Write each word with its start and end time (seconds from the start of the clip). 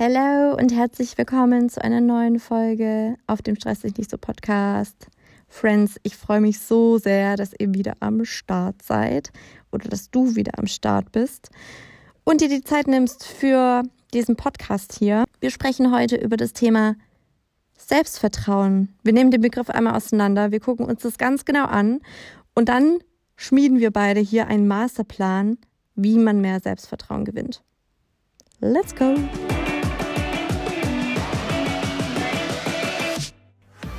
Hallo 0.00 0.54
und 0.56 0.72
herzlich 0.72 1.18
willkommen 1.18 1.68
zu 1.68 1.82
einer 1.82 2.00
neuen 2.00 2.38
Folge 2.38 3.16
auf 3.26 3.42
dem 3.42 3.56
Stress 3.56 3.80
dich 3.80 3.96
nicht 3.96 4.12
so 4.12 4.16
Podcast. 4.16 5.08
Friends, 5.48 5.98
ich 6.04 6.14
freue 6.14 6.40
mich 6.40 6.60
so 6.60 6.98
sehr, 6.98 7.34
dass 7.34 7.50
ihr 7.58 7.74
wieder 7.74 7.94
am 7.98 8.24
Start 8.24 8.80
seid 8.80 9.32
oder 9.72 9.88
dass 9.88 10.12
du 10.12 10.36
wieder 10.36 10.52
am 10.56 10.68
Start 10.68 11.10
bist 11.10 11.50
und 12.22 12.40
dir 12.40 12.48
die 12.48 12.62
Zeit 12.62 12.86
nimmst 12.86 13.26
für 13.26 13.82
diesen 14.14 14.36
Podcast 14.36 14.94
hier. 14.96 15.24
Wir 15.40 15.50
sprechen 15.50 15.92
heute 15.92 16.14
über 16.14 16.36
das 16.36 16.52
Thema 16.52 16.94
Selbstvertrauen. 17.76 18.94
Wir 19.02 19.14
nehmen 19.14 19.32
den 19.32 19.40
Begriff 19.40 19.68
einmal 19.68 19.96
auseinander, 19.96 20.52
wir 20.52 20.60
gucken 20.60 20.86
uns 20.86 21.02
das 21.02 21.18
ganz 21.18 21.44
genau 21.44 21.64
an 21.64 21.98
und 22.54 22.68
dann 22.68 22.98
schmieden 23.34 23.80
wir 23.80 23.90
beide 23.90 24.20
hier 24.20 24.46
einen 24.46 24.68
Masterplan, 24.68 25.58
wie 25.96 26.18
man 26.18 26.40
mehr 26.40 26.60
Selbstvertrauen 26.60 27.24
gewinnt. 27.24 27.64
Let's 28.60 28.94
go! 28.94 29.16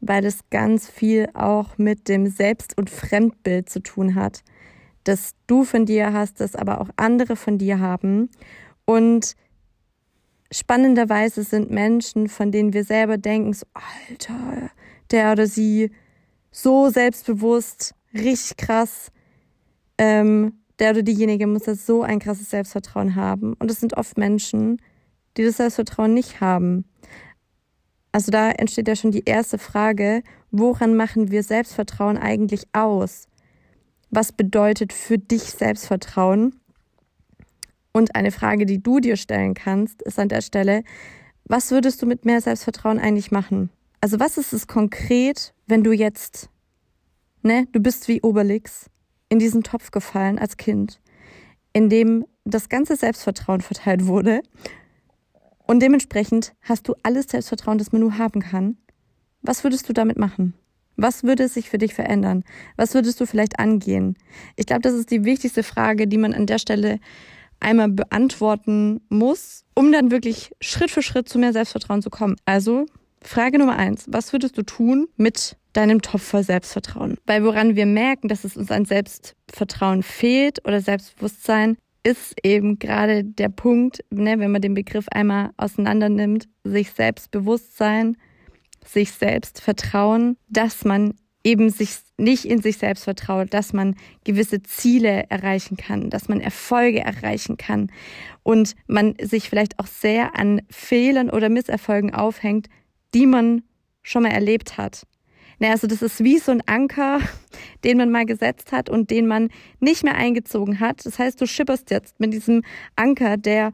weil 0.00 0.24
es 0.24 0.40
ganz 0.50 0.88
viel 0.88 1.28
auch 1.34 1.78
mit 1.78 2.08
dem 2.08 2.26
Selbst- 2.26 2.76
und 2.76 2.90
Fremdbild 2.90 3.68
zu 3.68 3.80
tun 3.80 4.14
hat, 4.14 4.42
das 5.04 5.34
du 5.46 5.64
von 5.64 5.86
dir 5.86 6.12
hast, 6.12 6.40
das 6.40 6.56
aber 6.56 6.80
auch 6.80 6.90
andere 6.96 7.36
von 7.36 7.58
dir 7.58 7.80
haben. 7.80 8.28
Und 8.84 9.34
spannenderweise 10.50 11.42
sind 11.42 11.70
Menschen, 11.70 12.28
von 12.28 12.50
denen 12.50 12.72
wir 12.72 12.84
selber 12.84 13.18
denken, 13.18 13.52
so, 13.52 13.66
Alter, 14.08 14.70
der 15.10 15.32
oder 15.32 15.46
sie, 15.46 15.90
so 16.50 16.88
selbstbewusst, 16.88 17.94
richtig 18.14 18.56
krass, 18.56 19.12
ähm, 19.98 20.54
der 20.78 20.90
oder 20.90 21.02
diejenige 21.02 21.46
muss 21.46 21.64
das 21.64 21.86
so 21.86 22.02
ein 22.02 22.18
krasses 22.18 22.50
Selbstvertrauen 22.50 23.14
haben. 23.14 23.54
Und 23.54 23.70
es 23.70 23.80
sind 23.80 23.96
oft 23.96 24.18
Menschen, 24.18 24.80
die 25.36 25.44
das 25.44 25.56
Selbstvertrauen 25.56 26.14
nicht 26.14 26.40
haben. 26.40 26.84
Also 28.16 28.30
da 28.30 28.50
entsteht 28.50 28.88
ja 28.88 28.96
schon 28.96 29.10
die 29.10 29.24
erste 29.26 29.58
Frage, 29.58 30.22
woran 30.50 30.96
machen 30.96 31.30
wir 31.30 31.42
Selbstvertrauen 31.42 32.16
eigentlich 32.16 32.62
aus? 32.72 33.28
Was 34.08 34.32
bedeutet 34.32 34.94
für 34.94 35.18
dich 35.18 35.42
Selbstvertrauen? 35.42 36.58
Und 37.92 38.16
eine 38.16 38.32
Frage, 38.32 38.64
die 38.64 38.82
du 38.82 39.00
dir 39.00 39.16
stellen 39.16 39.52
kannst, 39.52 40.00
ist 40.00 40.18
an 40.18 40.30
der 40.30 40.40
Stelle, 40.40 40.82
was 41.44 41.70
würdest 41.70 42.00
du 42.00 42.06
mit 42.06 42.24
mehr 42.24 42.40
Selbstvertrauen 42.40 42.98
eigentlich 42.98 43.32
machen? 43.32 43.68
Also 44.00 44.18
was 44.18 44.38
ist 44.38 44.54
es 44.54 44.66
konkret, 44.66 45.52
wenn 45.66 45.84
du 45.84 45.92
jetzt, 45.92 46.48
ne, 47.42 47.68
du 47.72 47.80
bist 47.80 48.08
wie 48.08 48.22
Obelix 48.22 48.88
in 49.28 49.38
diesen 49.38 49.62
Topf 49.62 49.90
gefallen 49.90 50.38
als 50.38 50.56
Kind, 50.56 51.02
in 51.74 51.90
dem 51.90 52.24
das 52.46 52.70
ganze 52.70 52.96
Selbstvertrauen 52.96 53.60
verteilt 53.60 54.06
wurde 54.06 54.40
und 55.66 55.80
dementsprechend 55.80 56.52
hast 56.62 56.88
du 56.88 56.94
alles 57.02 57.26
Selbstvertrauen, 57.28 57.78
das 57.78 57.92
man 57.92 58.00
nur 58.00 58.18
haben 58.18 58.40
kann. 58.40 58.76
Was 59.42 59.64
würdest 59.64 59.88
du 59.88 59.92
damit 59.92 60.18
machen? 60.18 60.54
Was 60.96 61.24
würde 61.24 61.48
sich 61.48 61.68
für 61.68 61.78
dich 61.78 61.94
verändern? 61.94 62.42
Was 62.76 62.94
würdest 62.94 63.20
du 63.20 63.26
vielleicht 63.26 63.58
angehen? 63.58 64.16
Ich 64.56 64.66
glaube, 64.66 64.82
das 64.82 64.94
ist 64.94 65.10
die 65.10 65.24
wichtigste 65.24 65.62
Frage, 65.62 66.06
die 66.06 66.18
man 66.18 66.32
an 66.32 66.46
der 66.46 66.58
Stelle 66.58 66.98
einmal 67.60 67.88
beantworten 67.88 69.00
muss, 69.08 69.64
um 69.74 69.92
dann 69.92 70.10
wirklich 70.10 70.52
Schritt 70.60 70.90
für 70.90 71.02
Schritt 71.02 71.28
zu 71.28 71.38
mehr 71.38 71.52
Selbstvertrauen 71.52 72.02
zu 72.02 72.10
kommen. 72.10 72.36
Also 72.44 72.86
Frage 73.22 73.58
Nummer 73.58 73.76
eins, 73.76 74.06
was 74.08 74.32
würdest 74.32 74.56
du 74.56 74.62
tun 74.62 75.08
mit 75.16 75.56
deinem 75.72 76.00
Topf 76.00 76.22
voll 76.22 76.44
Selbstvertrauen? 76.44 77.18
Weil 77.26 77.44
woran 77.44 77.76
wir 77.76 77.86
merken, 77.86 78.28
dass 78.28 78.44
es 78.44 78.56
uns 78.56 78.70
an 78.70 78.84
Selbstvertrauen 78.84 80.02
fehlt 80.02 80.66
oder 80.66 80.80
Selbstbewusstsein, 80.80 81.76
ist 82.06 82.36
eben 82.44 82.78
gerade 82.78 83.24
der 83.24 83.48
Punkt, 83.48 84.04
ne, 84.10 84.38
wenn 84.38 84.52
man 84.52 84.62
den 84.62 84.74
Begriff 84.74 85.08
einmal 85.10 85.50
auseinander 85.56 86.08
nimmt, 86.08 86.48
sich 86.62 86.92
Selbstbewusstsein, 86.92 88.16
sich 88.84 89.10
selbst 89.10 89.60
vertrauen, 89.60 90.36
dass 90.48 90.84
man 90.84 91.14
eben 91.42 91.68
sich 91.68 91.96
nicht 92.16 92.44
in 92.44 92.62
sich 92.62 92.78
selbst 92.78 93.02
vertraut, 93.02 93.52
dass 93.52 93.72
man 93.72 93.96
gewisse 94.22 94.62
Ziele 94.62 95.28
erreichen 95.30 95.76
kann, 95.76 96.08
dass 96.08 96.28
man 96.28 96.40
Erfolge 96.40 97.00
erreichen 97.00 97.56
kann 97.56 97.90
und 98.44 98.76
man 98.86 99.16
sich 99.20 99.50
vielleicht 99.50 99.80
auch 99.80 99.88
sehr 99.88 100.38
an 100.38 100.62
Fehlern 100.70 101.28
oder 101.28 101.48
Misserfolgen 101.48 102.14
aufhängt, 102.14 102.68
die 103.14 103.26
man 103.26 103.64
schon 104.04 104.22
mal 104.22 104.30
erlebt 104.30 104.78
hat. 104.78 105.08
Naja, 105.58 105.72
also 105.72 105.86
das 105.86 106.02
ist 106.02 106.22
wie 106.22 106.38
so 106.38 106.52
ein 106.52 106.62
Anker, 106.66 107.20
den 107.84 107.98
man 107.98 108.10
mal 108.10 108.26
gesetzt 108.26 108.72
hat 108.72 108.90
und 108.90 109.10
den 109.10 109.26
man 109.26 109.48
nicht 109.80 110.04
mehr 110.04 110.14
eingezogen 110.14 110.80
hat. 110.80 111.04
Das 111.04 111.18
heißt, 111.18 111.40
du 111.40 111.46
schipperst 111.46 111.90
jetzt 111.90 112.20
mit 112.20 112.32
diesem 112.32 112.62
Anker, 112.94 113.36
der 113.36 113.72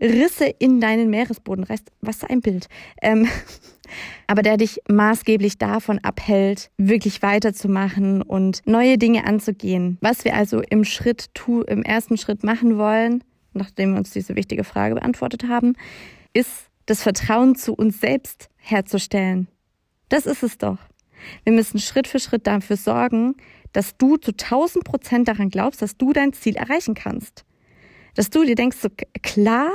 Risse 0.00 0.46
in 0.46 0.80
deinen 0.80 1.10
Meeresboden 1.10 1.64
reißt. 1.64 1.90
Was 2.00 2.24
ein 2.24 2.40
Bild. 2.40 2.68
Ähm, 3.02 3.28
aber 4.26 4.42
der 4.42 4.56
dich 4.56 4.80
maßgeblich 4.88 5.58
davon 5.58 5.98
abhält, 6.00 6.70
wirklich 6.76 7.22
weiterzumachen 7.22 8.22
und 8.22 8.60
neue 8.66 8.98
Dinge 8.98 9.24
anzugehen. 9.24 9.98
Was 10.00 10.24
wir 10.24 10.34
also 10.34 10.60
im 10.60 10.84
Schritt 10.84 11.34
tu, 11.34 11.62
im 11.62 11.82
ersten 11.82 12.16
Schritt 12.16 12.44
machen 12.44 12.78
wollen, 12.78 13.24
nachdem 13.54 13.92
wir 13.92 13.98
uns 13.98 14.10
diese 14.10 14.36
wichtige 14.36 14.64
Frage 14.64 14.94
beantwortet 14.94 15.44
haben, 15.48 15.74
ist 16.32 16.66
das 16.86 17.02
Vertrauen 17.02 17.54
zu 17.54 17.74
uns 17.74 18.00
selbst 18.00 18.48
herzustellen. 18.56 19.48
Das 20.08 20.26
ist 20.26 20.42
es 20.42 20.58
doch. 20.58 20.78
Wir 21.44 21.52
müssen 21.52 21.78
Schritt 21.78 22.06
für 22.06 22.18
Schritt 22.18 22.46
dafür 22.46 22.76
sorgen, 22.76 23.36
dass 23.72 23.96
du 23.96 24.16
zu 24.16 24.32
1000 24.32 24.84
Prozent 24.84 25.28
daran 25.28 25.50
glaubst, 25.50 25.82
dass 25.82 25.96
du 25.96 26.12
dein 26.12 26.32
Ziel 26.32 26.56
erreichen 26.56 26.94
kannst. 26.94 27.44
Dass 28.14 28.30
du 28.30 28.44
dir 28.44 28.54
denkst, 28.54 28.78
so 28.78 28.88
klar, 29.22 29.70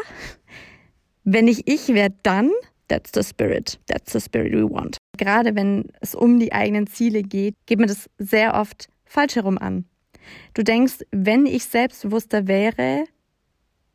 wenn 1.23 1.47
ich 1.47 1.67
ich 1.67 1.89
wäre, 1.89 2.13
dann, 2.23 2.51
that's 2.87 3.11
the 3.13 3.23
spirit, 3.23 3.79
that's 3.87 4.11
the 4.11 4.19
spirit 4.19 4.53
we 4.53 4.69
want. 4.69 4.97
Gerade 5.17 5.55
wenn 5.55 5.85
es 6.01 6.15
um 6.15 6.39
die 6.39 6.53
eigenen 6.53 6.87
Ziele 6.87 7.23
geht, 7.23 7.55
geht 7.65 7.79
man 7.79 7.87
das 7.87 8.09
sehr 8.17 8.55
oft 8.55 8.89
falsch 9.05 9.35
herum 9.35 9.57
an. 9.57 9.85
Du 10.53 10.63
denkst, 10.63 11.05
wenn 11.11 11.45
ich 11.45 11.65
selbstbewusster 11.65 12.47
wäre, 12.47 13.05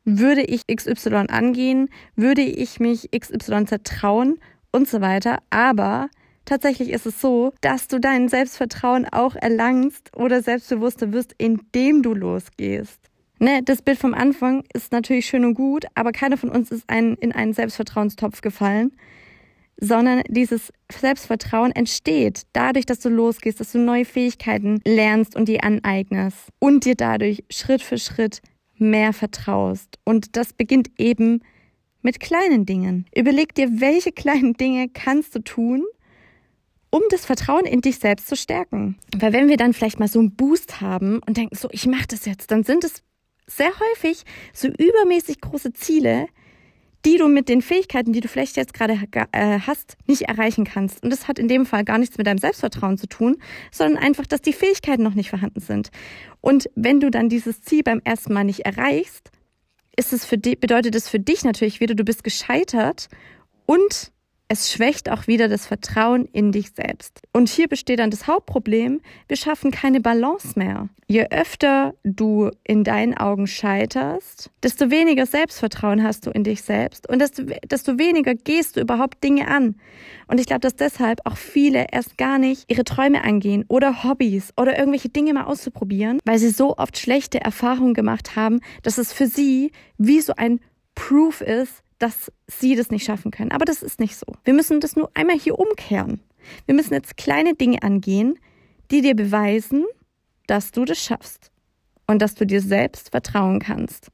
würde 0.04 0.42
ich 0.42 0.66
XY 0.66 1.26
angehen, 1.28 1.88
würde 2.16 2.42
ich 2.42 2.80
mich 2.80 3.10
XY 3.10 3.66
zertrauen 3.66 4.38
und 4.72 4.88
so 4.88 5.00
weiter. 5.00 5.38
Aber 5.50 6.08
Tatsächlich 6.48 6.88
ist 6.88 7.04
es 7.04 7.20
so, 7.20 7.52
dass 7.60 7.88
du 7.88 8.00
dein 8.00 8.30
Selbstvertrauen 8.30 9.04
auch 9.04 9.34
erlangst 9.34 10.16
oder 10.16 10.42
selbstbewusster 10.42 11.12
wirst, 11.12 11.34
indem 11.36 12.02
du 12.02 12.14
losgehst. 12.14 12.98
Ne, 13.38 13.60
das 13.62 13.82
Bild 13.82 13.98
vom 13.98 14.14
Anfang 14.14 14.64
ist 14.72 14.90
natürlich 14.90 15.26
schön 15.26 15.44
und 15.44 15.52
gut, 15.52 15.84
aber 15.94 16.10
keiner 16.10 16.38
von 16.38 16.48
uns 16.48 16.70
ist 16.70 16.84
ein, 16.86 17.16
in 17.16 17.32
einen 17.32 17.52
Selbstvertrauenstopf 17.52 18.40
gefallen, 18.40 18.92
sondern 19.78 20.22
dieses 20.26 20.72
Selbstvertrauen 20.90 21.72
entsteht 21.72 22.44
dadurch, 22.54 22.86
dass 22.86 23.00
du 23.00 23.10
losgehst, 23.10 23.60
dass 23.60 23.72
du 23.72 23.78
neue 23.78 24.06
Fähigkeiten 24.06 24.80
lernst 24.86 25.36
und 25.36 25.48
die 25.48 25.62
aneignest 25.62 26.48
und 26.60 26.86
dir 26.86 26.94
dadurch 26.94 27.44
Schritt 27.50 27.82
für 27.82 27.98
Schritt 27.98 28.40
mehr 28.78 29.12
vertraust. 29.12 29.98
Und 30.02 30.34
das 30.34 30.54
beginnt 30.54 30.92
eben 30.96 31.42
mit 32.00 32.20
kleinen 32.20 32.64
Dingen. 32.64 33.04
Überleg 33.14 33.54
dir, 33.54 33.82
welche 33.82 34.12
kleinen 34.12 34.54
Dinge 34.54 34.88
kannst 34.88 35.34
du 35.34 35.40
tun, 35.40 35.84
um 36.90 37.02
das 37.10 37.26
Vertrauen 37.26 37.64
in 37.64 37.80
dich 37.80 37.98
selbst 37.98 38.28
zu 38.28 38.36
stärken. 38.36 38.98
Weil 39.16 39.32
wenn 39.32 39.48
wir 39.48 39.56
dann 39.56 39.74
vielleicht 39.74 40.00
mal 40.00 40.08
so 40.08 40.18
einen 40.18 40.34
Boost 40.34 40.80
haben 40.80 41.20
und 41.26 41.36
denken, 41.36 41.56
so, 41.56 41.68
ich 41.72 41.86
mache 41.86 42.06
das 42.08 42.24
jetzt, 42.24 42.50
dann 42.50 42.64
sind 42.64 42.84
es 42.84 43.02
sehr 43.46 43.70
häufig 43.80 44.24
so 44.52 44.68
übermäßig 44.68 45.40
große 45.40 45.72
Ziele, 45.72 46.26
die 47.04 47.16
du 47.16 47.28
mit 47.28 47.48
den 47.48 47.62
Fähigkeiten, 47.62 48.12
die 48.12 48.20
du 48.20 48.28
vielleicht 48.28 48.56
jetzt 48.56 48.74
gerade 48.74 48.98
äh, 49.32 49.60
hast, 49.60 49.96
nicht 50.06 50.22
erreichen 50.22 50.64
kannst. 50.64 51.02
Und 51.02 51.10
das 51.10 51.28
hat 51.28 51.38
in 51.38 51.48
dem 51.48 51.64
Fall 51.64 51.84
gar 51.84 51.98
nichts 51.98 52.18
mit 52.18 52.26
deinem 52.26 52.38
Selbstvertrauen 52.38 52.98
zu 52.98 53.06
tun, 53.06 53.36
sondern 53.70 54.02
einfach, 54.02 54.26
dass 54.26 54.42
die 54.42 54.52
Fähigkeiten 54.52 55.02
noch 55.02 55.14
nicht 55.14 55.30
vorhanden 55.30 55.60
sind. 55.60 55.90
Und 56.40 56.68
wenn 56.74 57.00
du 57.00 57.10
dann 57.10 57.28
dieses 57.28 57.62
Ziel 57.62 57.82
beim 57.82 58.00
ersten 58.04 58.32
Mal 58.32 58.44
nicht 58.44 58.60
erreichst, 58.60 59.30
ist 59.96 60.12
es 60.12 60.24
für 60.24 60.38
dich, 60.38 60.60
bedeutet 60.60 60.94
es 60.94 61.08
für 61.08 61.20
dich 61.20 61.44
natürlich 61.44 61.80
wieder, 61.80 61.94
du 61.94 62.04
bist 62.04 62.24
gescheitert 62.24 63.08
und 63.66 64.12
es 64.48 64.72
schwächt 64.72 65.10
auch 65.10 65.26
wieder 65.26 65.48
das 65.48 65.66
Vertrauen 65.66 66.24
in 66.32 66.52
dich 66.52 66.70
selbst. 66.70 67.20
Und 67.32 67.50
hier 67.50 67.68
besteht 67.68 67.98
dann 67.98 68.10
das 68.10 68.26
Hauptproblem, 68.26 69.02
wir 69.28 69.36
schaffen 69.36 69.70
keine 69.70 70.00
Balance 70.00 70.58
mehr. 70.58 70.88
Je 71.06 71.26
öfter 71.30 71.94
du 72.02 72.50
in 72.64 72.82
deinen 72.82 73.16
Augen 73.16 73.46
scheiterst, 73.46 74.50
desto 74.62 74.90
weniger 74.90 75.26
Selbstvertrauen 75.26 76.02
hast 76.02 76.26
du 76.26 76.30
in 76.30 76.44
dich 76.44 76.62
selbst 76.62 77.08
und 77.08 77.20
desto, 77.20 77.44
desto 77.70 77.98
weniger 77.98 78.34
gehst 78.34 78.76
du 78.76 78.80
überhaupt 78.80 79.22
Dinge 79.22 79.48
an. 79.48 79.76
Und 80.28 80.40
ich 80.40 80.46
glaube, 80.46 80.60
dass 80.60 80.76
deshalb 80.76 81.20
auch 81.24 81.36
viele 81.36 81.86
erst 81.92 82.16
gar 82.16 82.38
nicht 82.38 82.70
ihre 82.70 82.84
Träume 82.84 83.24
angehen 83.24 83.64
oder 83.68 84.02
Hobbys 84.02 84.52
oder 84.56 84.78
irgendwelche 84.78 85.10
Dinge 85.10 85.34
mal 85.34 85.44
auszuprobieren, 85.44 86.20
weil 86.24 86.38
sie 86.38 86.50
so 86.50 86.76
oft 86.76 86.98
schlechte 86.98 87.40
Erfahrungen 87.40 87.94
gemacht 87.94 88.34
haben, 88.36 88.60
dass 88.82 88.98
es 88.98 89.12
für 89.12 89.26
sie 89.26 89.72
wie 89.98 90.20
so 90.20 90.34
ein 90.36 90.60
Proof 90.94 91.42
ist, 91.42 91.82
dass 91.98 92.32
sie 92.46 92.76
das 92.76 92.90
nicht 92.90 93.04
schaffen 93.04 93.30
können. 93.30 93.50
Aber 93.50 93.64
das 93.64 93.82
ist 93.82 94.00
nicht 94.00 94.16
so. 94.16 94.26
Wir 94.44 94.54
müssen 94.54 94.80
das 94.80 94.96
nur 94.96 95.10
einmal 95.14 95.38
hier 95.38 95.58
umkehren. 95.58 96.20
Wir 96.66 96.74
müssen 96.74 96.94
jetzt 96.94 97.16
kleine 97.16 97.54
Dinge 97.54 97.82
angehen, 97.82 98.38
die 98.90 99.02
dir 99.02 99.14
beweisen, 99.14 99.84
dass 100.46 100.70
du 100.70 100.84
das 100.84 100.98
schaffst 100.98 101.50
und 102.06 102.22
dass 102.22 102.34
du 102.34 102.46
dir 102.46 102.60
selbst 102.60 103.10
vertrauen 103.10 103.58
kannst 103.58 104.10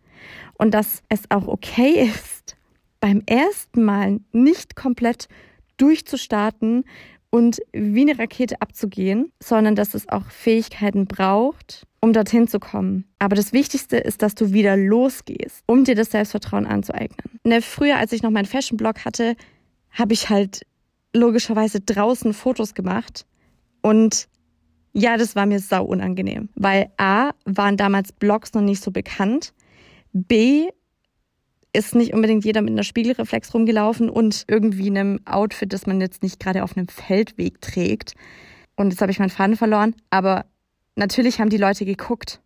und 0.59 0.73
dass 0.73 1.03
es 1.09 1.31
auch 1.31 1.47
okay 1.47 2.11
ist, 2.11 2.57
beim 3.01 3.23
ersten 3.27 3.83
Mal 3.83 4.21
nicht 4.33 4.77
komplett 4.77 5.29
durchzustarten 5.77 6.85
und 7.31 7.61
wie 7.73 8.03
eine 8.03 8.19
Rakete 8.19 8.61
abzugehen, 8.63 9.33
sondern 9.43 9.75
dass 9.75 9.95
es 9.95 10.09
auch 10.09 10.31
Fähigkeiten 10.31 11.07
braucht, 11.07 11.87
um 12.05 12.13
dorthin 12.13 12.47
zu 12.47 12.61
kommen. 12.61 13.07
Aber 13.19 13.35
das 13.35 13.55
Wichtigste 13.55 13.97
ist, 13.97 14.21
dass 14.21 14.35
du 14.35 14.53
wieder 14.53 14.77
losgehst, 14.77 15.63
um 15.67 15.85
dir 15.85 15.95
das 15.95 16.11
Selbstvertrauen 16.11 16.67
anzueignen. 16.67 17.41
Ne, 17.45 17.63
früher, 17.63 17.97
als 17.97 18.13
ich 18.13 18.23
noch 18.23 18.31
meinen 18.31 18.45
Fashion-Blog 18.45 19.07
hatte, 19.07 19.37
habe 19.91 20.13
ich 20.13 20.29
halt 20.29 20.67
logischerweise 21.15 21.81
draußen 21.81 22.35
Fotos 22.35 22.75
gemacht. 22.75 23.25
Und 23.81 24.29
ja, 24.93 25.17
das 25.17 25.35
war 25.35 25.47
mir 25.47 25.61
sau 25.61 25.83
unangenehm, 25.83 26.51
weil 26.57 26.91
A, 26.99 27.31
waren 27.47 27.79
damals 27.79 28.13
Blogs 28.13 28.53
noch 28.53 28.61
nicht 28.61 28.85
so 28.85 28.91
bekannt. 28.91 29.55
B, 30.13 30.69
ist 31.73 31.95
nicht 31.95 32.13
unbedingt 32.13 32.45
jeder 32.45 32.61
mit 32.61 32.73
einer 32.73 32.85
Spiegelreflex 32.85 33.55
rumgelaufen 33.55 34.11
und 34.11 34.45
irgendwie 34.47 34.89
einem 34.89 35.21
Outfit, 35.25 35.73
das 35.73 35.87
man 35.87 36.03
jetzt 36.03 36.23
nicht 36.23 36.39
gerade 36.39 36.65
auf 36.65 36.77
einem 36.77 36.87
Feldweg 36.87 37.63
trägt. 37.63 38.13
Und 38.77 38.91
jetzt 38.91 39.01
habe 39.01 39.11
ich 39.11 39.19
meinen 39.19 39.31
Faden 39.31 39.57
verloren, 39.57 39.95
aber 40.11 40.45
natürlich 40.97 41.41
haben 41.41 41.51
die 41.51 41.57
Leute 41.57 41.85
geguckt. 41.85 42.41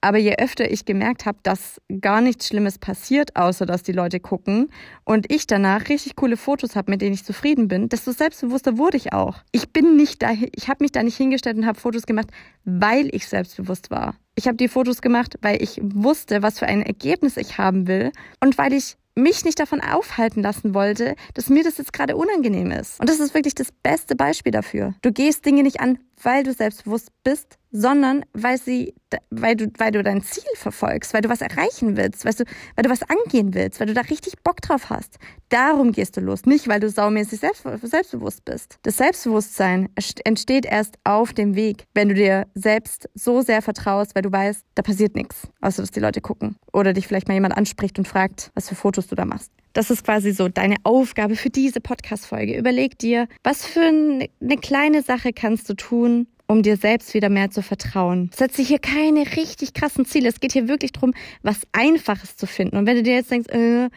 Aber 0.00 0.18
je 0.18 0.36
öfter 0.36 0.70
ich 0.70 0.84
gemerkt 0.84 1.26
habe, 1.26 1.38
dass 1.42 1.80
gar 2.00 2.20
nichts 2.20 2.46
Schlimmes 2.46 2.78
passiert, 2.78 3.36
außer 3.36 3.66
dass 3.66 3.82
die 3.82 3.92
Leute 3.92 4.20
gucken 4.20 4.70
und 5.04 5.30
ich 5.30 5.46
danach 5.46 5.88
richtig 5.88 6.16
coole 6.16 6.36
Fotos 6.36 6.76
habe, 6.76 6.90
mit 6.90 7.02
denen 7.02 7.14
ich 7.14 7.24
zufrieden 7.24 7.68
bin, 7.68 7.88
desto 7.88 8.12
selbstbewusster 8.12 8.78
wurde 8.78 8.96
ich 8.96 9.12
auch. 9.12 9.38
Ich 9.52 9.72
bin 9.72 9.96
nicht 9.96 10.22
da, 10.22 10.30
ich 10.32 10.68
habe 10.68 10.84
mich 10.84 10.92
da 10.92 11.02
nicht 11.02 11.16
hingestellt 11.16 11.56
und 11.56 11.66
habe 11.66 11.78
Fotos 11.78 12.06
gemacht, 12.06 12.28
weil 12.64 13.14
ich 13.14 13.26
selbstbewusst 13.26 13.90
war. 13.90 14.14
Ich 14.36 14.46
habe 14.46 14.56
die 14.56 14.68
Fotos 14.68 15.02
gemacht, 15.02 15.36
weil 15.42 15.60
ich 15.62 15.80
wusste, 15.82 16.42
was 16.42 16.60
für 16.60 16.66
ein 16.66 16.82
Ergebnis 16.82 17.36
ich 17.36 17.58
haben 17.58 17.88
will 17.88 18.12
und 18.40 18.56
weil 18.56 18.72
ich 18.72 18.96
mich 19.16 19.44
nicht 19.44 19.58
davon 19.58 19.80
aufhalten 19.80 20.42
lassen 20.42 20.74
wollte, 20.74 21.16
dass 21.34 21.48
mir 21.48 21.64
das 21.64 21.78
jetzt 21.78 21.92
gerade 21.92 22.16
unangenehm 22.16 22.70
ist. 22.70 23.00
Und 23.00 23.08
das 23.08 23.18
ist 23.18 23.34
wirklich 23.34 23.56
das 23.56 23.72
beste 23.72 24.14
Beispiel 24.14 24.52
dafür. 24.52 24.94
Du 25.02 25.10
gehst 25.12 25.44
Dinge 25.44 25.64
nicht 25.64 25.80
an, 25.80 25.98
weil 26.22 26.44
du 26.44 26.52
selbstbewusst 26.52 27.08
bist, 27.24 27.57
sondern 27.70 28.24
weil 28.32 28.58
sie, 28.58 28.94
weil 29.30 29.56
du, 29.56 29.66
weil 29.78 29.90
du 29.90 30.02
dein 30.02 30.22
Ziel 30.22 30.42
verfolgst, 30.54 31.14
weil 31.14 31.20
du 31.20 31.28
was 31.28 31.40
erreichen 31.40 31.96
willst, 31.96 32.24
weißt 32.24 32.40
du, 32.40 32.44
weil 32.76 32.84
du 32.84 32.90
was 32.90 33.02
angehen 33.02 33.54
willst, 33.54 33.80
weil 33.80 33.86
du 33.86 33.94
da 33.94 34.02
richtig 34.02 34.34
Bock 34.42 34.60
drauf 34.60 34.90
hast. 34.90 35.18
Darum 35.48 35.92
gehst 35.92 36.16
du 36.16 36.20
los, 36.20 36.46
nicht 36.46 36.68
weil 36.68 36.80
du 36.80 36.88
saumäßig 36.88 37.40
selbst, 37.40 37.64
selbstbewusst 37.82 38.44
bist. 38.44 38.78
Das 38.82 38.96
Selbstbewusstsein 38.96 39.88
entsteht 40.24 40.66
erst 40.66 40.98
auf 41.04 41.32
dem 41.32 41.54
Weg, 41.54 41.84
wenn 41.94 42.08
du 42.08 42.14
dir 42.14 42.46
selbst 42.54 43.08
so 43.14 43.42
sehr 43.42 43.62
vertraust, 43.62 44.14
weil 44.14 44.22
du 44.22 44.32
weißt, 44.32 44.64
da 44.74 44.82
passiert 44.82 45.14
nichts, 45.14 45.48
außer 45.60 45.82
dass 45.82 45.90
die 45.90 46.00
Leute 46.00 46.20
gucken 46.20 46.56
oder 46.72 46.92
dich 46.92 47.06
vielleicht 47.06 47.28
mal 47.28 47.34
jemand 47.34 47.56
anspricht 47.56 47.98
und 47.98 48.08
fragt, 48.08 48.50
was 48.54 48.68
für 48.68 48.74
Fotos 48.74 49.06
du 49.08 49.14
da 49.14 49.24
machst. 49.24 49.52
Das 49.74 49.90
ist 49.90 50.04
quasi 50.04 50.32
so 50.32 50.48
deine 50.48 50.76
Aufgabe 50.82 51.36
für 51.36 51.50
diese 51.50 51.80
Podcast-Folge. 51.80 52.56
Überleg 52.56 52.98
dir, 52.98 53.28
was 53.44 53.64
für 53.64 53.80
eine 53.82 54.56
kleine 54.60 55.02
Sache 55.02 55.32
kannst 55.32 55.68
du 55.68 55.74
tun, 55.74 56.26
um 56.48 56.62
dir 56.62 56.76
selbst 56.76 57.14
wieder 57.14 57.28
mehr 57.28 57.50
zu 57.50 57.62
vertrauen. 57.62 58.30
Setze 58.34 58.62
hier 58.62 58.78
keine 58.78 59.20
richtig 59.36 59.74
krassen 59.74 60.06
Ziele. 60.06 60.28
Es 60.28 60.40
geht 60.40 60.52
hier 60.52 60.66
wirklich 60.66 60.92
darum, 60.92 61.14
was 61.42 61.60
Einfaches 61.72 62.36
zu 62.36 62.46
finden. 62.46 62.76
Und 62.76 62.86
wenn 62.86 62.96
du 62.96 63.02
dir 63.02 63.14
jetzt 63.14 63.30
denkst, 63.30 63.48
äh, 63.50 63.90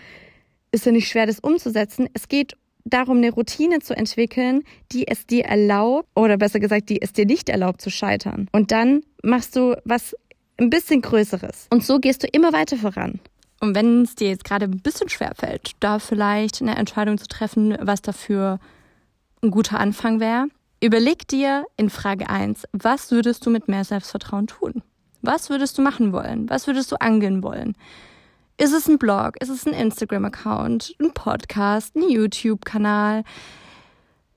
ist 0.72 0.86
ja 0.86 0.92
nicht 0.92 1.08
schwer, 1.08 1.26
das 1.26 1.40
umzusetzen, 1.40 2.08
es 2.14 2.28
geht 2.28 2.56
darum, 2.84 3.18
eine 3.18 3.32
Routine 3.32 3.80
zu 3.80 3.96
entwickeln, 3.96 4.64
die 4.92 5.08
es 5.08 5.26
dir 5.26 5.46
erlaubt, 5.46 6.08
oder 6.16 6.38
besser 6.38 6.60
gesagt, 6.60 6.90
die 6.90 7.02
es 7.02 7.14
dir 7.14 7.26
nicht 7.26 7.50
erlaubt 7.50 7.82
zu 7.82 7.90
scheitern. 7.90 8.48
Und 8.52 8.72
dann 8.72 9.02
machst 9.24 9.56
du 9.56 9.76
was 9.86 10.16
ein 10.58 10.70
bisschen 10.70 11.02
Größeres. 11.02 11.68
Und 11.70 11.84
so 11.84 12.00
gehst 12.00 12.24
du 12.24 12.28
immer 12.28 12.54
weiter 12.54 12.78
voran. 12.78 13.20
Und 13.60 13.76
wenn 13.76 14.02
es 14.02 14.16
dir 14.16 14.30
jetzt 14.30 14.44
gerade 14.44 14.66
ein 14.66 14.80
bisschen 14.80 15.10
schwer 15.10 15.34
fällt, 15.36 15.72
da 15.80 16.00
vielleicht 16.00 16.62
eine 16.62 16.76
Entscheidung 16.76 17.18
zu 17.18 17.28
treffen, 17.28 17.78
was 17.80 18.02
dafür 18.02 18.60
ein 19.44 19.52
guter 19.52 19.80
Anfang 19.80 20.20
wäre, 20.20 20.48
überleg 20.82 21.28
dir 21.28 21.66
in 21.78 21.90
Frage 21.90 22.30
1, 22.30 22.66
was 22.74 23.12
würdest 23.12 23.46
du 23.46 23.50
mit 23.50 23.68
mehr 23.68 23.84
Selbstvertrauen 23.84 24.48
tun? 24.48 24.84
Was 25.22 25.50
würdest 25.50 25.78
du 25.78 25.82
machen 25.82 26.12
wollen? 26.12 26.50
Was 26.50 26.68
würdest 26.68 26.92
du 26.92 27.00
angehen 27.00 27.44
wollen? 27.44 27.78
Ist 28.58 28.74
es 28.74 28.88
ein 28.88 28.98
Blog? 28.98 29.36
Ist 29.40 29.50
es 29.50 29.66
ein 29.66 29.74
Instagram-Account? 29.74 30.96
Ein 31.00 31.14
Podcast? 31.14 31.96
Ein 31.96 32.10
YouTube-Kanal? 32.10 33.24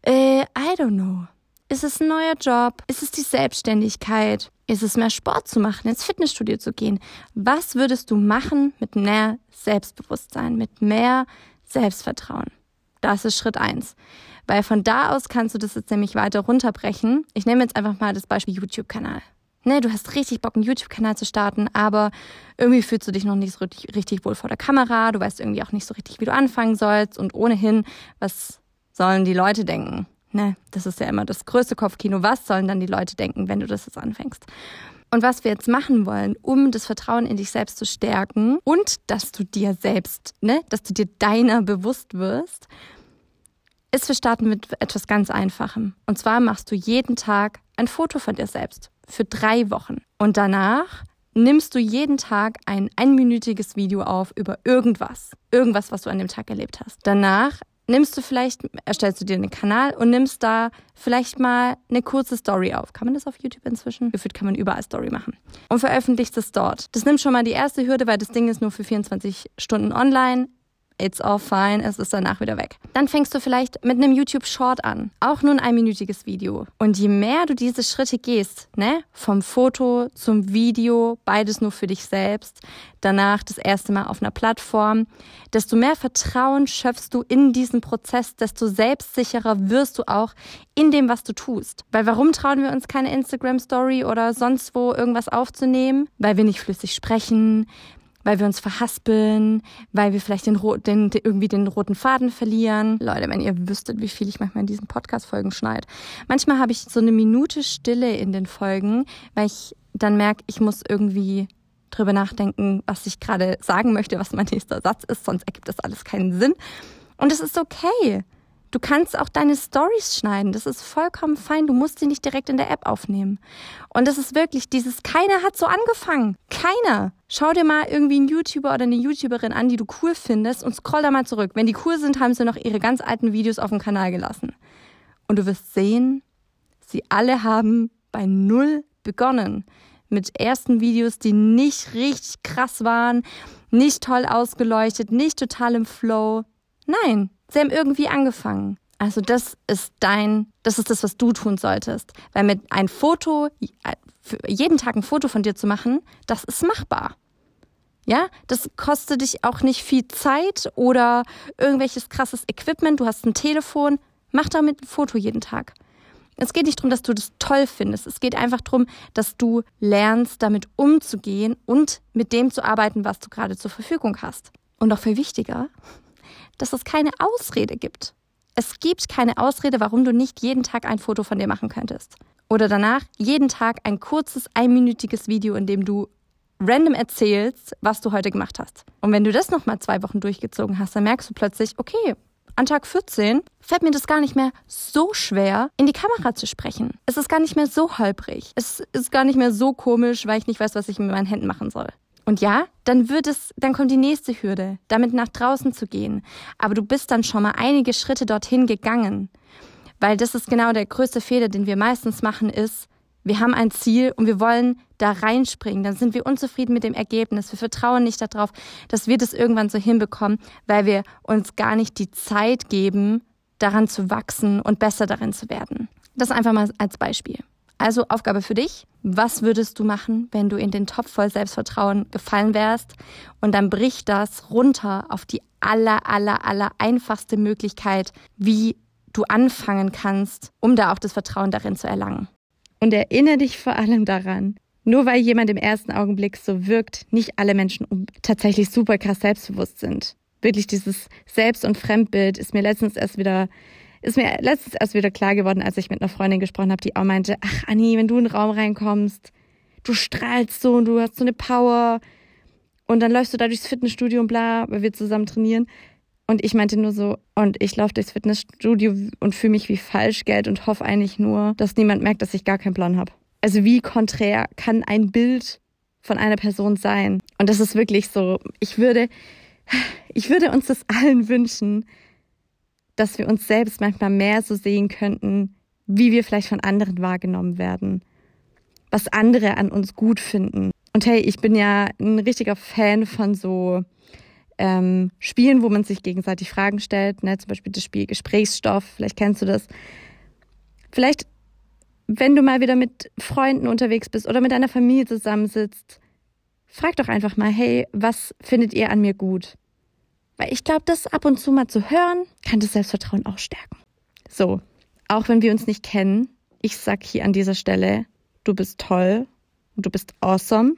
Äh, 0.03 0.43
I 0.43 0.75
don't 0.77 0.97
know. 0.97 1.27
Ist 1.71 1.85
es 1.85 2.01
ein 2.01 2.09
neuer 2.09 2.35
Job? 2.41 2.83
Ist 2.87 3.03
es 3.03 3.11
die 3.11 3.23
Selbstständigkeit? 3.23 4.51
Ist 4.67 4.83
es 4.83 4.97
mehr 4.97 5.11
Sport 5.11 5.49
zu 5.49 5.61
machen, 5.61 5.89
ins 5.89 6.05
Fitnessstudio 6.05 6.59
zu 6.59 6.73
gehen? 6.73 7.01
Was 7.35 7.75
würdest 7.75 8.11
du 8.11 8.17
machen 8.17 8.75
mit 8.81 8.97
mehr 8.97 9.39
Selbstbewusstsein, 9.51 10.57
mit 10.57 10.83
mehr 10.83 11.27
Selbstvertrauen? 11.65 12.51
Das 13.01 13.25
ist 13.25 13.37
Schritt 13.37 13.57
eins. 13.59 13.97
Weil 14.47 14.63
von 14.63 14.85
da 14.85 15.11
aus 15.11 15.29
kannst 15.29 15.55
du 15.55 15.59
das 15.59 15.75
jetzt 15.75 15.91
nämlich 15.91 16.15
weiter 16.15 16.41
runterbrechen. 16.41 17.25
Ich 17.35 17.47
nehme 17.47 17.63
jetzt 17.63 17.77
einfach 17.77 17.99
mal 18.01 18.13
das 18.13 18.27
Beispiel 18.27 18.55
YouTube-Kanal. 18.55 19.23
Ne, 19.67 19.81
du 19.81 19.91
hast 19.91 20.15
richtig 20.15 20.43
Bock, 20.43 20.57
einen 20.57 20.65
YouTube-Kanal 20.65 21.17
zu 21.17 21.25
starten, 21.25 21.69
aber 21.73 22.11
irgendwie 22.59 22.83
fühlst 22.83 23.09
du 23.09 23.13
dich 23.13 23.25
noch 23.25 23.35
nicht 23.35 23.55
so 23.55 23.61
richtig, 23.61 23.97
richtig 23.97 24.25
wohl 24.27 24.35
vor 24.35 24.49
der 24.49 24.59
Kamera. 24.59 25.11
Du 25.11 25.21
weißt 25.21 25.41
irgendwie 25.41 25.63
auch 25.63 25.73
nicht 25.73 25.87
so 25.87 25.95
richtig, 25.95 26.21
wie 26.21 26.27
du 26.27 26.33
anfangen 26.33 26.77
sollst. 26.77 27.19
Und 27.19 27.35
ohnehin, 27.35 27.85
was 28.19 28.61
sollen 28.93 29.25
die 29.25 29.33
Leute 29.33 29.65
denken? 29.65 30.07
Ne, 30.33 30.57
das 30.73 30.85
ist 30.85 31.01
ja 31.01 31.07
immer 31.07 31.25
das 31.25 31.47
größte 31.47 31.77
Kopfkino. 31.77 32.23
Was 32.23 32.47
sollen 32.47 32.69
dann 32.69 32.81
die 32.81 32.87
Leute 32.87 33.17
denken, 33.17 33.49
wenn 33.49 33.61
du 33.61 33.67
das 33.67 33.87
jetzt 33.87 33.97
anfängst? 33.97 34.45
Und 35.11 35.23
was 35.23 35.45
wir 35.45 35.53
jetzt 35.53 35.69
machen 35.69 36.07
wollen, 36.07 36.35
um 36.43 36.73
das 36.73 36.87
Vertrauen 36.87 37.25
in 37.25 37.37
dich 37.37 37.51
selbst 37.53 37.79
zu 37.79 37.87
stärken 37.87 38.59
und 38.65 38.97
dass 39.07 39.31
du 39.31 39.45
dir 39.45 39.75
selbst, 39.81 40.35
ne, 40.41 40.61
dass 40.69 40.83
du 40.83 40.93
dir 40.93 41.07
deiner 41.21 41.63
bewusst 41.63 42.15
wirst, 42.15 42.67
ist, 43.95 44.09
wir 44.09 44.15
starten 44.15 44.49
mit 44.49 44.69
etwas 44.81 45.07
ganz 45.07 45.31
Einfachem. 45.31 45.95
Und 46.07 46.19
zwar 46.19 46.41
machst 46.41 46.71
du 46.71 46.75
jeden 46.75 47.17
Tag 47.17 47.61
ein 47.77 47.87
Foto 47.87 48.19
von 48.19 48.35
dir 48.35 48.47
selbst 48.47 48.91
für 49.09 49.25
drei 49.25 49.71
Wochen. 49.71 49.99
Und 50.19 50.37
danach 50.37 51.05
nimmst 51.35 51.75
du 51.75 51.79
jeden 51.79 52.17
Tag 52.17 52.59
ein 52.67 52.91
einminütiges 52.97 53.77
Video 53.77 54.03
auf 54.03 54.33
über 54.37 54.59
irgendwas. 54.65 55.31
Irgendwas, 55.51 55.93
was 55.93 56.03
du 56.03 56.11
an 56.11 56.19
dem 56.19 56.29
Tag 56.29 56.51
erlebt 56.51 56.81
hast. 56.85 56.99
Danach 57.05 57.61
nimmst 57.87 58.17
du 58.17 58.23
vielleicht, 58.23 58.63
erstellst 58.85 59.21
du 59.21 59.25
dir 59.25 59.37
einen 59.37 59.51
Kanal 59.51 59.95
und 59.95 60.11
nimmst 60.11 60.43
da 60.43 60.71
vielleicht 60.95 61.39
mal 61.39 61.77
eine 61.89 62.03
kurze 62.03 62.37
Story 62.37 62.75
auf. 62.75 62.93
Kann 62.93 63.07
man 63.07 63.15
das 63.15 63.27
auf 63.27 63.37
YouTube 63.41 63.67
inzwischen? 63.67 64.11
Gefühlt 64.11 64.35
kann 64.35 64.47
man 64.47 64.55
überall 64.55 64.83
Story 64.83 65.11
machen. 65.11 65.37
Und 65.69 65.81
veröffentlicht 65.81 66.37
es 66.37 66.53
dort. 66.53 66.87
Das 66.95 67.05
nimmt 67.05 67.21
schon 67.21 67.33
mal 67.33 67.45
die 67.45 67.51
erste 67.53 67.87
Hürde, 67.87 68.07
weil 68.07 68.19
das 68.19 68.29
Ding 68.29 68.49
ist 68.49 68.61
nur 68.61 68.71
für 68.71 68.85
24 68.85 69.51
Stunden 69.59 69.93
online 69.93 70.49
it's 70.99 71.21
all 71.21 71.39
fine, 71.39 71.83
es 71.83 71.99
ist 71.99 72.13
danach 72.13 72.41
wieder 72.41 72.57
weg. 72.57 72.77
Dann 72.93 73.09
fängst 73.09 73.35
du 73.35 73.41
vielleicht 73.41 73.85
mit 73.85 73.97
einem 73.97 74.13
YouTube 74.13 74.47
Short 74.47 74.85
an, 74.85 75.11
auch 75.21 75.43
nur 75.43 75.53
ein 75.53 75.61
einminütiges 75.61 76.27
Video. 76.27 76.67
Und 76.79 76.99
je 76.99 77.09
mehr 77.09 77.47
du 77.47 77.55
diese 77.55 77.83
Schritte 77.83 78.19
gehst, 78.19 78.69
ne, 78.77 79.03
vom 79.13 79.43
Foto 79.43 80.09
zum 80.15 80.53
Video, 80.53 81.19
beides 81.25 81.61
nur 81.61 81.73
für 81.73 81.87
dich 81.87 82.05
selbst, 82.05 82.61
danach 83.01 83.43
das 83.43 83.59
erste 83.59 83.93
Mal 83.93 84.07
auf 84.07 84.23
einer 84.23 84.31
Plattform, 84.31 85.07
desto 85.53 85.77
mehr 85.77 85.97
Vertrauen 85.97 86.67
schöpfst 86.67 87.11
du 87.11 87.23
in 87.23 87.53
diesen 87.53 87.81
Prozess, 87.81 88.37
desto 88.37 88.67
selbstsicherer 88.69 89.69
wirst 89.69 89.99
du 89.99 90.05
auch 90.07 90.35
in 90.75 90.91
dem, 90.91 91.09
was 91.09 91.23
du 91.23 91.33
tust. 91.33 91.85
Weil 91.93 92.07
warum 92.07 92.33
trauen 92.33 92.63
wir 92.63 92.71
uns 92.71 92.89
keine 92.89 93.13
Instagram 93.13 93.59
Story 93.59 94.05
oder 94.05 94.33
sonst 94.33 94.75
wo 94.75 94.93
irgendwas 94.93 95.29
aufzunehmen? 95.29 96.09
Weil 96.19 96.37
wir 96.37 96.45
nicht 96.45 96.61
flüssig 96.61 96.95
sprechen, 96.95 97.67
weil 98.25 98.39
wir 98.39 98.47
uns 98.47 98.59
verhaspeln, 98.61 99.63
weil 99.93 100.13
wir 100.13 100.21
vielleicht 100.21 100.47
den, 100.47 100.59
den, 100.85 101.11
irgendwie 101.23 101.49
den 101.49 101.67
roten 101.67 101.95
Faden 101.95 102.31
verlieren. 102.31 102.99
Leute, 103.01 103.29
wenn 103.29 103.41
ihr 103.41 103.69
wüsstet, 103.69 104.01
wie 104.01 104.09
viel 104.09 104.29
ich 104.29 104.41
manchmal 104.41 104.63
in 104.63 104.67
diesen 104.67 104.87
Podcast-Folgen 104.87 105.53
schneide. 105.53 105.87
Manchmal 106.27 106.59
habe 106.59 106.73
ich 106.73 106.81
so 106.81 107.01
eine 107.01 107.13
Minute 107.13 107.63
Stille 107.63 108.17
in 108.17 108.33
den 108.33 108.47
Folgen, 108.47 109.05
weil 109.35 109.47
ich 109.47 109.77
dann 109.93 110.17
merke, 110.17 110.43
ich 110.47 110.61
muss 110.61 110.83
irgendwie 110.89 111.49
drüber 111.91 112.13
nachdenken, 112.13 112.83
was 112.87 113.07
ich 113.07 113.21
gerade 113.21 113.59
sagen 113.61 113.93
möchte, 113.93 114.19
was 114.19 114.33
mein 114.33 114.47
nächster 114.51 114.81
Satz 114.81 115.05
ist, 115.05 115.25
sonst 115.25 115.45
ergibt 115.47 115.69
das 115.69 115.79
alles 115.81 116.05
keinen 116.05 116.39
Sinn. 116.39 116.55
Und 117.17 117.31
es 117.31 117.41
ist 117.41 117.57
okay. 117.57 118.25
Du 118.75 118.81
kannst 118.81 119.17
auch 119.17 119.29
deine 119.29 119.55
Stories 119.55 120.17
schneiden. 120.17 120.51
Das 120.51 120.67
ist 120.67 120.83
vollkommen 120.83 121.37
fein. 121.37 121.69
Du 121.69 121.73
musst 121.73 122.01
sie 122.01 122.09
nicht 122.09 122.25
direkt 122.25 122.49
in 122.49 122.57
der 122.57 122.73
App 122.73 122.89
aufnehmen. 122.89 123.39
Und 123.91 124.09
das 124.09 124.19
ist 124.19 124.35
wirklich 124.35 124.69
dieses, 124.69 125.05
keiner 125.05 125.45
hat 125.45 125.57
so 125.57 125.67
angefangen. 125.67 126.37
Keiner. 126.51 127.13
Schau 127.29 127.53
dir 127.53 127.63
mal 127.63 127.85
irgendwie 127.89 128.17
einen 128.17 128.27
YouTuber 128.27 128.75
oder 128.75 128.83
eine 128.83 128.97
YouTuberin 128.97 129.53
an, 129.53 129.69
die 129.69 129.77
du 129.77 129.87
cool 130.03 130.17
findest 130.17 130.65
und 130.65 130.75
scroll 130.75 131.03
da 131.03 131.13
mal 131.13 131.25
zurück. 131.25 131.53
Wenn 131.55 131.67
die 131.67 131.77
cool 131.87 132.01
sind, 132.01 132.19
haben 132.19 132.35
sie 132.35 132.45
noch 132.45 132.57
ihre 132.57 132.81
ganz 132.81 133.01
alten 133.01 133.33
Videos 133.33 133.61
auf 133.61 133.71
dem 133.71 133.79
Kanal 133.79 134.11
gelassen. 134.11 134.57
Und 135.29 135.39
du 135.39 135.47
wirst 135.47 135.73
sehen, 135.73 136.25
sie 136.85 137.05
alle 137.11 137.45
haben 137.45 137.93
bei 138.11 138.27
Null 138.27 138.83
begonnen. 139.05 139.67
Mit 140.09 140.41
ersten 140.41 140.81
Videos, 140.81 141.21
die 141.21 141.33
nicht 141.33 141.95
richtig 141.95 142.43
krass 142.43 142.83
waren, 142.83 143.23
nicht 143.71 144.03
toll 144.03 144.27
ausgeleuchtet, 144.27 145.13
nicht 145.13 145.39
total 145.39 145.77
im 145.77 145.87
Flow. 145.87 146.43
Nein, 146.87 147.31
sie 147.51 147.61
haben 147.61 147.71
irgendwie 147.71 148.09
angefangen. 148.09 148.79
Also 148.99 149.21
das 149.21 149.57
ist 149.67 149.93
dein, 150.01 150.53
das 150.63 150.79
ist 150.79 150.91
das, 150.91 151.03
was 151.03 151.17
du 151.17 151.33
tun 151.33 151.59
solltest. 151.59 152.13
Weil 152.33 152.45
mit 152.45 152.61
ein 152.71 152.89
Foto, 152.89 153.49
jeden 154.47 154.79
Tag 154.79 154.97
ein 154.97 155.03
Foto 155.03 155.29
von 155.29 155.43
dir 155.43 155.55
zu 155.55 155.67
machen, 155.67 156.01
das 156.27 156.45
ist 156.45 156.63
machbar. 156.63 157.17
Ja, 158.07 158.29
das 158.47 158.71
kostet 158.77 159.23
dich 159.23 159.45
auch 159.45 159.63
nicht 159.63 159.83
viel 159.83 160.07
Zeit 160.09 160.71
oder 160.75 161.23
irgendwelches 161.59 162.09
krasses 162.09 162.45
Equipment. 162.49 163.01
Du 163.01 163.07
hast 163.07 163.25
ein 163.25 163.35
Telefon, 163.35 163.99
mach 164.31 164.49
damit 164.49 164.83
ein 164.83 164.87
Foto 164.87 165.17
jeden 165.17 165.41
Tag. 165.41 165.75
Es 166.37 166.53
geht 166.53 166.67
nicht 166.67 166.81
darum, 166.81 166.91
dass 166.91 167.03
du 167.03 167.15
das 167.15 167.33
toll 167.39 167.67
findest. 167.67 168.07
Es 168.07 168.21
geht 168.21 168.35
einfach 168.35 168.61
darum, 168.61 168.87
dass 169.15 169.37
du 169.37 169.63
lernst, 169.81 170.43
damit 170.43 170.69
umzugehen 170.77 171.57
und 171.65 172.01
mit 172.13 172.33
dem 172.33 172.51
zu 172.51 172.65
arbeiten, 172.65 173.05
was 173.05 173.21
du 173.21 173.29
gerade 173.29 173.57
zur 173.57 173.71
Verfügung 173.71 174.17
hast. 174.21 174.51
Und 174.79 174.89
noch 174.89 174.99
viel 174.99 175.17
wichtiger, 175.17 175.69
dass 176.59 176.73
es 176.73 176.85
keine 176.85 177.11
Ausrede 177.19 177.77
gibt. 177.77 178.15
Es 178.55 178.79
gibt 178.79 179.09
keine 179.09 179.37
Ausrede, 179.37 179.81
warum 179.81 180.05
du 180.05 180.13
nicht 180.13 180.43
jeden 180.43 180.63
Tag 180.63 180.87
ein 180.87 180.99
Foto 180.99 181.25
von 181.25 181.39
dir 181.39 181.49
machen 181.49 181.69
könntest. 181.69 182.17
Oder 182.49 182.69
danach 182.69 183.01
jeden 183.19 183.49
Tag 183.49 183.79
ein 183.85 183.99
kurzes, 183.99 184.49
einminütiges 184.55 185.29
Video, 185.29 185.55
in 185.55 185.67
dem 185.67 185.85
du 185.85 186.09
random 186.61 186.95
erzählst, 186.95 187.77
was 187.81 188.01
du 188.01 188.13
heute 188.13 188.31
gemacht 188.31 188.59
hast. 188.59 188.85
Und 189.01 189.13
wenn 189.13 189.25
du 189.25 189.33
das 189.33 189.51
nochmal 189.51 189.79
zwei 189.81 190.03
Wochen 190.03 190.21
durchgezogen 190.21 190.79
hast, 190.79 190.95
dann 190.95 191.05
merkst 191.05 191.29
du 191.29 191.35
plötzlich, 191.35 191.73
okay, 191.79 192.15
an 192.57 192.67
Tag 192.67 192.87
14 192.87 193.43
fällt 193.61 193.83
mir 193.83 193.91
das 193.91 194.07
gar 194.07 194.21
nicht 194.21 194.37
mehr 194.37 194.53
so 194.69 195.13
schwer, 195.13 195.71
in 195.77 195.87
die 195.87 195.93
Kamera 195.93 196.35
zu 196.35 196.47
sprechen. 196.47 196.93
Es 197.07 197.17
ist 197.17 197.29
gar 197.29 197.41
nicht 197.41 197.57
mehr 197.57 197.67
so 197.67 197.99
holprig. 197.99 198.53
Es 198.55 198.81
ist 198.93 199.11
gar 199.11 199.25
nicht 199.25 199.37
mehr 199.37 199.53
so 199.53 199.73
komisch, 199.73 200.27
weil 200.27 200.39
ich 200.39 200.47
nicht 200.47 200.61
weiß, 200.61 200.77
was 200.77 200.89
ich 200.89 201.01
mit 201.01 201.11
meinen 201.11 201.27
Händen 201.27 201.49
machen 201.49 201.71
soll. 201.71 201.89
Und 202.25 202.41
ja, 202.41 202.67
dann 202.85 203.09
wird 203.09 203.27
es, 203.27 203.53
dann 203.57 203.73
kommt 203.73 203.91
die 203.91 203.97
nächste 203.97 204.33
Hürde, 204.33 204.79
damit 204.89 205.13
nach 205.13 205.29
draußen 205.29 205.73
zu 205.73 205.87
gehen. 205.87 206.23
Aber 206.59 206.75
du 206.75 206.83
bist 206.83 207.11
dann 207.11 207.23
schon 207.23 207.43
mal 207.43 207.55
einige 207.57 207.93
Schritte 207.93 208.27
dorthin 208.27 208.67
gegangen. 208.67 209.29
Weil 210.01 210.17
das 210.17 210.35
ist 210.35 210.49
genau 210.49 210.73
der 210.73 210.87
größte 210.87 211.21
Fehler, 211.21 211.49
den 211.49 211.67
wir 211.67 211.77
meistens 211.77 212.23
machen, 212.23 212.51
ist, 212.51 212.89
wir 213.25 213.41
haben 213.41 213.55
ein 213.55 213.71
Ziel 213.71 214.13
und 214.17 214.27
wir 214.27 214.39
wollen 214.39 214.79
da 214.99 215.13
reinspringen. 215.13 215.83
Dann 215.83 215.97
sind 215.97 216.13
wir 216.13 216.27
unzufrieden 216.27 216.75
mit 216.75 216.85
dem 216.85 216.93
Ergebnis. 216.93 217.51
Wir 217.51 217.59
vertrauen 217.59 218.05
nicht 218.05 218.21
darauf, 218.21 218.51
dass 218.89 219.07
wir 219.07 219.17
das 219.17 219.33
irgendwann 219.33 219.71
so 219.71 219.79
hinbekommen, 219.79 220.39
weil 220.67 220.85
wir 220.85 221.05
uns 221.23 221.57
gar 221.57 221.75
nicht 221.75 221.99
die 221.99 222.11
Zeit 222.11 222.69
geben, 222.69 223.23
daran 223.59 223.89
zu 223.89 224.11
wachsen 224.11 224.61
und 224.61 224.79
besser 224.79 225.07
darin 225.07 225.33
zu 225.33 225.49
werden. 225.49 225.89
Das 226.17 226.31
einfach 226.31 226.53
mal 226.53 226.71
als 226.77 226.99
Beispiel. 226.99 227.39
Also 227.79 228.05
Aufgabe 228.09 228.43
für 228.43 228.55
dich. 228.55 228.87
Was 229.03 229.43
würdest 229.43 229.79
du 229.79 229.85
machen, 229.85 230.29
wenn 230.33 230.49
du 230.49 230.57
in 230.57 230.71
den 230.71 230.87
Topf 230.87 231.11
voll 231.11 231.31
Selbstvertrauen 231.31 232.07
gefallen 232.11 232.55
wärst? 232.55 232.95
Und 233.41 233.53
dann 233.53 233.69
bricht 233.69 234.09
das 234.09 234.51
runter 234.51 235.07
auf 235.11 235.27
die 235.27 235.43
aller, 235.61 236.09
aller, 236.09 236.47
aller 236.47 236.71
einfachste 236.79 237.37
Möglichkeit, 237.37 238.13
wie 238.37 238.77
du 239.13 239.25
anfangen 239.25 239.93
kannst, 239.93 240.53
um 240.61 240.77
da 240.77 240.93
auch 240.93 240.99
das 240.99 241.13
Vertrauen 241.13 241.51
darin 241.51 241.77
zu 241.77 241.87
erlangen. 241.87 242.29
Und 242.81 242.93
erinnere 242.93 243.39
dich 243.39 243.59
vor 243.59 243.77
allem 243.77 244.05
daran, 244.05 244.57
nur 244.85 245.07
weil 245.07 245.21
jemand 245.21 245.49
im 245.51 245.57
ersten 245.57 245.93
Augenblick 245.93 246.37
so 246.37 246.67
wirkt, 246.67 247.07
nicht 247.11 247.39
alle 247.39 247.55
Menschen 247.55 248.07
tatsächlich 248.23 248.71
super 248.71 248.99
krass 248.99 249.21
selbstbewusst 249.21 249.81
sind. 249.81 250.17
Wirklich 250.43 250.67
dieses 250.67 251.09
Selbst- 251.25 251.65
und 251.65 251.79
Fremdbild 251.79 252.37
ist 252.37 252.53
mir 252.53 252.61
letztens 252.61 252.97
erst 252.97 253.17
wieder 253.17 253.49
ist 254.05 254.17
mir 254.17 254.37
letztens 254.41 254.77
erst 254.79 254.95
wieder 254.95 255.11
klar 255.11 255.35
geworden, 255.35 255.63
als 255.63 255.77
ich 255.77 255.91
mit 255.91 256.01
einer 256.01 256.09
Freundin 256.09 256.41
gesprochen 256.41 256.71
habe, 256.71 256.81
die 256.81 256.95
auch 256.95 257.05
meinte, 257.05 257.37
ach 257.41 257.65
Anni, 257.67 257.97
wenn 257.97 258.09
du 258.09 258.19
in 258.19 258.25
den 258.25 258.33
Raum 258.33 258.51
reinkommst, 258.51 259.33
du 259.83 259.95
strahlst 259.95 260.61
so 260.61 260.75
und 260.75 260.85
du 260.85 261.01
hast 261.01 261.17
so 261.17 261.25
eine 261.25 261.33
Power 261.33 262.01
und 262.87 263.01
dann 263.01 263.13
läufst 263.13 263.33
du 263.33 263.39
da 263.39 263.49
durchs 263.49 263.67
Fitnessstudio 263.67 264.21
und 264.21 264.27
bla, 264.27 264.67
weil 264.69 264.83
wir 264.83 264.93
zusammen 264.93 265.27
trainieren. 265.27 265.67
Und 266.27 266.45
ich 266.45 266.55
meinte 266.55 266.79
nur 266.79 266.93
so, 266.93 267.19
und 267.35 267.63
ich 267.63 267.77
laufe 267.77 267.95
durchs 267.95 268.13
Fitnessstudio 268.13 268.95
und 269.21 269.35
fühle 269.35 269.51
mich 269.51 269.69
wie 269.69 269.77
Falschgeld 269.77 270.49
und 270.49 270.67
hoffe 270.67 270.85
eigentlich 270.85 271.19
nur, 271.19 271.55
dass 271.57 271.77
niemand 271.77 272.03
merkt, 272.03 272.23
dass 272.23 272.35
ich 272.35 272.45
gar 272.45 272.59
keinen 272.59 272.75
Plan 272.75 272.97
habe. 272.97 273.13
Also 273.41 273.65
wie 273.65 273.81
konträr 273.81 274.47
kann 274.57 274.83
ein 274.85 275.11
Bild 275.11 275.61
von 276.01 276.17
einer 276.17 276.37
Person 276.37 276.77
sein? 276.77 277.23
Und 277.39 277.49
das 277.49 277.61
ist 277.61 277.75
wirklich 277.75 278.09
so, 278.09 278.39
ich 278.59 278.79
würde, 278.79 279.09
ich 280.15 280.31
würde 280.31 280.51
uns 280.51 280.67
das 280.67 280.81
allen 280.89 281.29
wünschen, 281.29 281.85
dass 282.97 283.19
wir 283.19 283.29
uns 283.29 283.47
selbst 283.47 283.81
manchmal 283.81 284.11
mehr 284.11 284.43
so 284.43 284.55
sehen 284.55 284.89
könnten, 284.89 285.57
wie 285.87 286.13
wir 286.13 286.25
vielleicht 286.25 286.49
von 286.49 286.61
anderen 286.61 287.01
wahrgenommen 287.01 287.59
werden, 287.59 288.03
was 288.91 289.09
andere 289.09 289.57
an 289.57 289.71
uns 289.71 289.95
gut 289.95 290.21
finden. 290.21 290.71
Und 290.93 291.07
hey, 291.07 291.19
ich 291.21 291.39
bin 291.39 291.55
ja 291.55 291.89
ein 292.01 292.21
richtiger 292.21 292.57
Fan 292.57 293.05
von 293.07 293.35
so 293.35 293.83
ähm, 294.59 295.11
Spielen, 295.19 295.63
wo 295.63 295.69
man 295.69 295.85
sich 295.85 296.03
gegenseitig 296.03 296.51
Fragen 296.51 296.79
stellt, 296.79 297.23
ne? 297.23 297.37
zum 297.39 297.49
Beispiel 297.49 297.73
das 297.73 297.83
Spiel 297.83 298.07
Gesprächsstoff, 298.07 298.85
vielleicht 298.97 299.17
kennst 299.17 299.43
du 299.43 299.47
das. 299.47 299.67
Vielleicht, 300.93 301.27
wenn 302.07 302.37
du 302.37 302.43
mal 302.43 302.61
wieder 302.61 302.77
mit 302.77 303.11
Freunden 303.19 303.67
unterwegs 303.67 304.09
bist 304.09 304.29
oder 304.29 304.41
mit 304.41 304.53
deiner 304.53 304.69
Familie 304.69 305.07
zusammensitzt, 305.07 305.99
frag 306.67 306.95
doch 306.97 307.09
einfach 307.09 307.37
mal, 307.37 307.51
hey, 307.51 307.87
was 307.93 308.35
findet 308.41 308.75
ihr 308.75 308.91
an 308.91 309.01
mir 309.01 309.15
gut? 309.15 309.57
Weil 310.37 310.53
ich 310.53 310.65
glaube, 310.65 310.83
das 310.85 311.07
ab 311.07 311.25
und 311.25 311.39
zu 311.39 311.53
mal 311.53 311.67
zu 311.67 311.91
hören, 311.91 312.25
kann 312.43 312.61
das 312.61 312.73
Selbstvertrauen 312.73 313.27
auch 313.27 313.39
stärken. 313.39 313.77
So, 314.29 314.61
auch 315.09 315.29
wenn 315.29 315.43
wir 315.43 315.53
uns 315.53 315.67
nicht 315.67 315.83
kennen, 315.83 316.29
ich 316.61 316.77
sag 316.77 317.05
hier 317.05 317.25
an 317.25 317.33
dieser 317.33 317.55
Stelle, 317.55 318.07
du 318.43 318.55
bist 318.55 318.79
toll 318.79 319.27
und 319.77 319.87
du 319.87 319.91
bist 319.91 320.15
awesome 320.21 320.75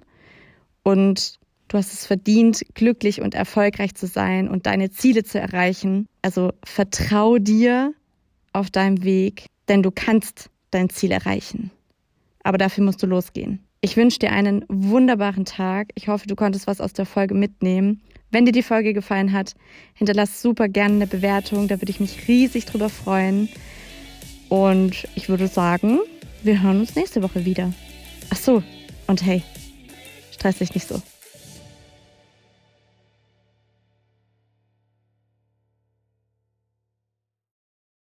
und 0.82 1.38
Du 1.68 1.78
hast 1.78 1.92
es 1.92 2.06
verdient, 2.06 2.62
glücklich 2.74 3.20
und 3.20 3.34
erfolgreich 3.34 3.94
zu 3.94 4.06
sein 4.06 4.48
und 4.48 4.66
deine 4.66 4.90
Ziele 4.90 5.24
zu 5.24 5.40
erreichen. 5.40 6.06
Also 6.22 6.52
vertrau 6.64 7.38
dir 7.38 7.92
auf 8.52 8.70
deinem 8.70 9.02
Weg, 9.02 9.46
denn 9.68 9.82
du 9.82 9.90
kannst 9.90 10.48
dein 10.70 10.90
Ziel 10.90 11.10
erreichen. 11.10 11.72
Aber 12.44 12.58
dafür 12.58 12.84
musst 12.84 13.02
du 13.02 13.06
losgehen. 13.06 13.64
Ich 13.86 13.96
wünsche 13.96 14.18
dir 14.18 14.32
einen 14.32 14.64
wunderbaren 14.66 15.44
Tag. 15.44 15.90
Ich 15.94 16.08
hoffe, 16.08 16.26
du 16.26 16.34
konntest 16.34 16.66
was 16.66 16.80
aus 16.80 16.92
der 16.92 17.06
Folge 17.06 17.34
mitnehmen. 17.34 18.02
Wenn 18.32 18.44
dir 18.44 18.50
die 18.50 18.64
Folge 18.64 18.92
gefallen 18.92 19.32
hat, 19.32 19.54
hinterlass 19.94 20.42
super 20.42 20.66
gerne 20.66 20.96
eine 20.96 21.06
Bewertung. 21.06 21.68
Da 21.68 21.80
würde 21.80 21.90
ich 21.90 22.00
mich 22.00 22.26
riesig 22.26 22.66
drüber 22.66 22.88
freuen. 22.88 23.48
Und 24.48 25.06
ich 25.14 25.28
würde 25.28 25.46
sagen, 25.46 26.00
wir 26.42 26.64
hören 26.64 26.80
uns 26.80 26.96
nächste 26.96 27.22
Woche 27.22 27.44
wieder. 27.44 27.72
Ach 28.30 28.36
so, 28.36 28.64
und 29.06 29.24
hey, 29.24 29.44
stress 30.32 30.58
dich 30.58 30.74
nicht 30.74 30.88
so. 30.88 31.00